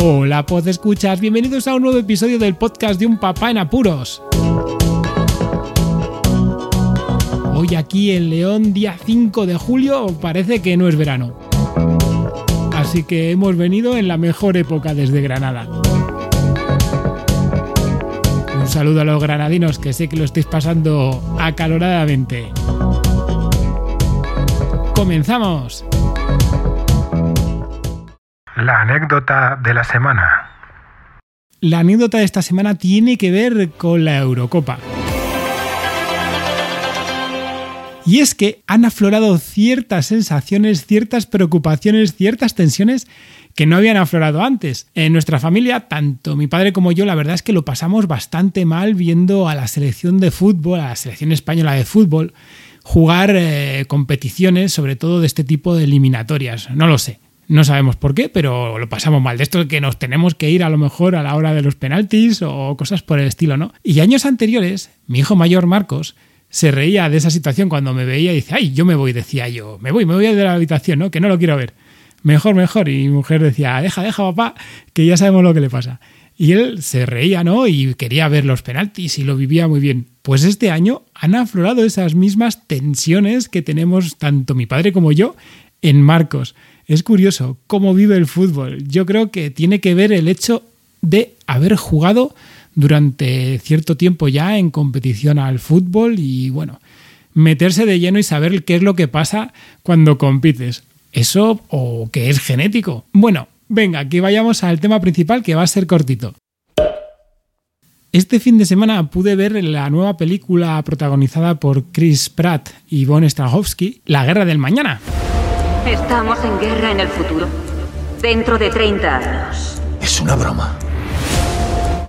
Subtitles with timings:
[0.00, 4.22] Hola, pod escuchas, bienvenidos a un nuevo episodio del podcast de un papá en apuros.
[7.52, 11.36] Hoy aquí en León, día 5 de julio, parece que no es verano.
[12.76, 15.68] Así que hemos venido en la mejor época desde Granada.
[18.54, 22.52] Un saludo a los granadinos que sé que lo estáis pasando acaloradamente.
[24.94, 25.87] ¡Comenzamos!
[28.58, 30.50] La anécdota de la semana.
[31.60, 34.80] La anécdota de esta semana tiene que ver con la Eurocopa.
[38.04, 43.06] Y es que han aflorado ciertas sensaciones, ciertas preocupaciones, ciertas tensiones
[43.54, 44.88] que no habían aflorado antes.
[44.96, 48.64] En nuestra familia, tanto mi padre como yo, la verdad es que lo pasamos bastante
[48.64, 52.34] mal viendo a la selección de fútbol, a la selección española de fútbol,
[52.82, 56.70] jugar eh, competiciones, sobre todo de este tipo de eliminatorias.
[56.70, 57.20] No lo sé.
[57.48, 59.38] No sabemos por qué, pero lo pasamos mal.
[59.38, 61.76] De esto que nos tenemos que ir a lo mejor a la hora de los
[61.76, 63.72] penaltis o cosas por el estilo, ¿no?
[63.82, 66.14] Y años anteriores, mi hijo mayor Marcos
[66.50, 69.48] se reía de esa situación cuando me veía y dice, ay, yo me voy, decía
[69.48, 71.10] yo, me voy, me voy de la habitación, ¿no?
[71.10, 71.72] Que no lo quiero ver.
[72.22, 72.88] Mejor, mejor.
[72.88, 74.54] Y mi mujer decía, deja, deja, papá,
[74.92, 76.00] que ya sabemos lo que le pasa.
[76.36, 77.66] Y él se reía, ¿no?
[77.66, 80.06] Y quería ver los penaltis y lo vivía muy bien.
[80.22, 85.34] Pues este año han aflorado esas mismas tensiones que tenemos tanto mi padre como yo
[85.82, 86.54] en Marcos.
[86.88, 88.82] Es curioso cómo vive el fútbol.
[88.88, 90.62] Yo creo que tiene que ver el hecho
[91.02, 92.34] de haber jugado
[92.74, 96.80] durante cierto tiempo ya en competición al fútbol y bueno,
[97.34, 100.82] meterse de lleno y saber qué es lo que pasa cuando compites.
[101.12, 103.04] Eso o que es genético.
[103.12, 106.34] Bueno, venga, que vayamos al tema principal que va a ser cortito.
[108.12, 113.28] Este fin de semana pude ver la nueva película protagonizada por Chris Pratt y Von
[113.28, 115.02] Strahovski, La Guerra del Mañana.
[115.92, 117.48] Estamos en guerra en el futuro.
[118.20, 119.80] Dentro de 30 años.
[120.02, 120.78] Es una broma.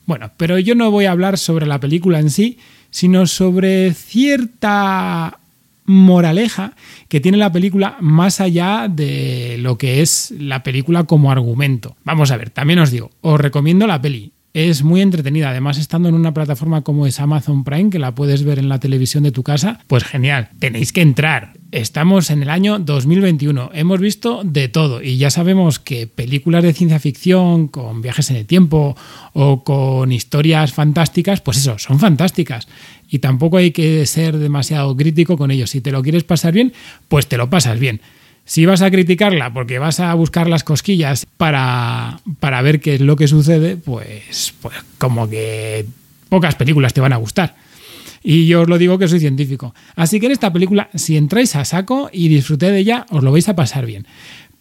[0.05, 5.39] Bueno, pero yo no voy a hablar sobre la película en sí, sino sobre cierta
[5.85, 6.73] moraleja
[7.07, 11.95] que tiene la película más allá de lo que es la película como argumento.
[12.03, 14.33] Vamos a ver, también os digo, os recomiendo la peli.
[14.53, 18.43] Es muy entretenida, además estando en una plataforma como es Amazon Prime, que la puedes
[18.43, 21.53] ver en la televisión de tu casa, pues genial, tenéis que entrar.
[21.71, 26.73] Estamos en el año 2021, hemos visto de todo y ya sabemos que películas de
[26.73, 28.97] ciencia ficción con viajes en el tiempo
[29.33, 32.67] o con historias fantásticas, pues eso, son fantásticas
[33.07, 35.69] y tampoco hay que ser demasiado crítico con ellos.
[35.69, 36.73] Si te lo quieres pasar bien,
[37.07, 38.01] pues te lo pasas bien.
[38.45, 43.01] Si vas a criticarla porque vas a buscar las cosquillas para, para ver qué es
[43.01, 45.85] lo que sucede, pues, pues como que
[46.29, 47.68] pocas películas te van a gustar.
[48.23, 49.73] Y yo os lo digo que soy científico.
[49.95, 53.31] Así que en esta película, si entráis a saco y disfruté de ella, os lo
[53.31, 54.05] vais a pasar bien.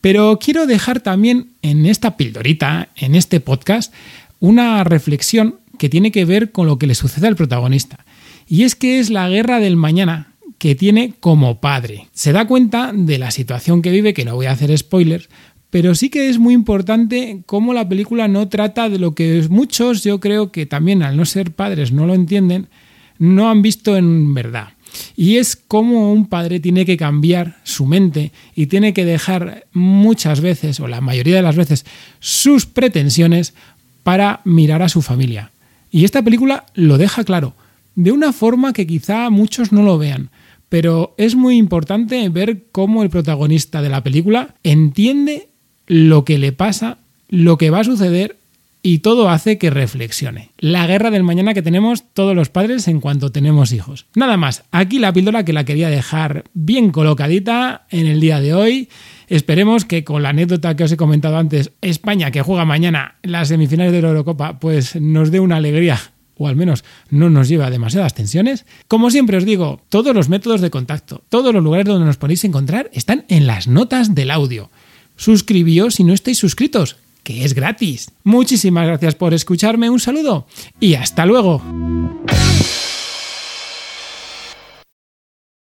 [0.00, 3.92] Pero quiero dejar también en esta pildorita, en este podcast,
[4.40, 8.04] una reflexión que tiene que ver con lo que le sucede al protagonista.
[8.46, 12.08] Y es que es la guerra del mañana que tiene como padre.
[12.12, 15.28] Se da cuenta de la situación que vive, que no voy a hacer spoilers,
[15.70, 20.02] pero sí que es muy importante cómo la película no trata de lo que muchos,
[20.02, 22.68] yo creo que también al no ser padres no lo entienden,
[23.18, 24.68] no han visto en verdad.
[25.16, 30.40] Y es cómo un padre tiene que cambiar su mente y tiene que dejar muchas
[30.40, 31.84] veces, o la mayoría de las veces,
[32.20, 33.54] sus pretensiones
[34.02, 35.50] para mirar a su familia.
[35.90, 37.54] Y esta película lo deja claro,
[37.94, 40.30] de una forma que quizá muchos no lo vean.
[40.68, 45.48] Pero es muy importante ver cómo el protagonista de la película entiende
[45.86, 48.37] lo que le pasa, lo que va a suceder
[48.88, 50.52] y todo hace que reflexione.
[50.56, 54.06] La guerra del mañana que tenemos todos los padres en cuanto tenemos hijos.
[54.14, 58.54] Nada más, aquí la píldora que la quería dejar bien colocadita en el día de
[58.54, 58.88] hoy.
[59.26, 63.48] Esperemos que con la anécdota que os he comentado antes, España que juega mañana las
[63.48, 66.00] semifinales de la Eurocopa, pues nos dé una alegría
[66.38, 68.64] o al menos no nos lleva a demasiadas tensiones.
[68.86, 72.42] Como siempre os digo, todos los métodos de contacto, todos los lugares donde nos podéis
[72.44, 74.70] encontrar están en las notas del audio.
[75.16, 78.10] Suscribíos si no estáis suscritos, que es gratis.
[78.24, 80.46] Muchísimas gracias por escucharme, un saludo
[80.80, 81.62] y hasta luego.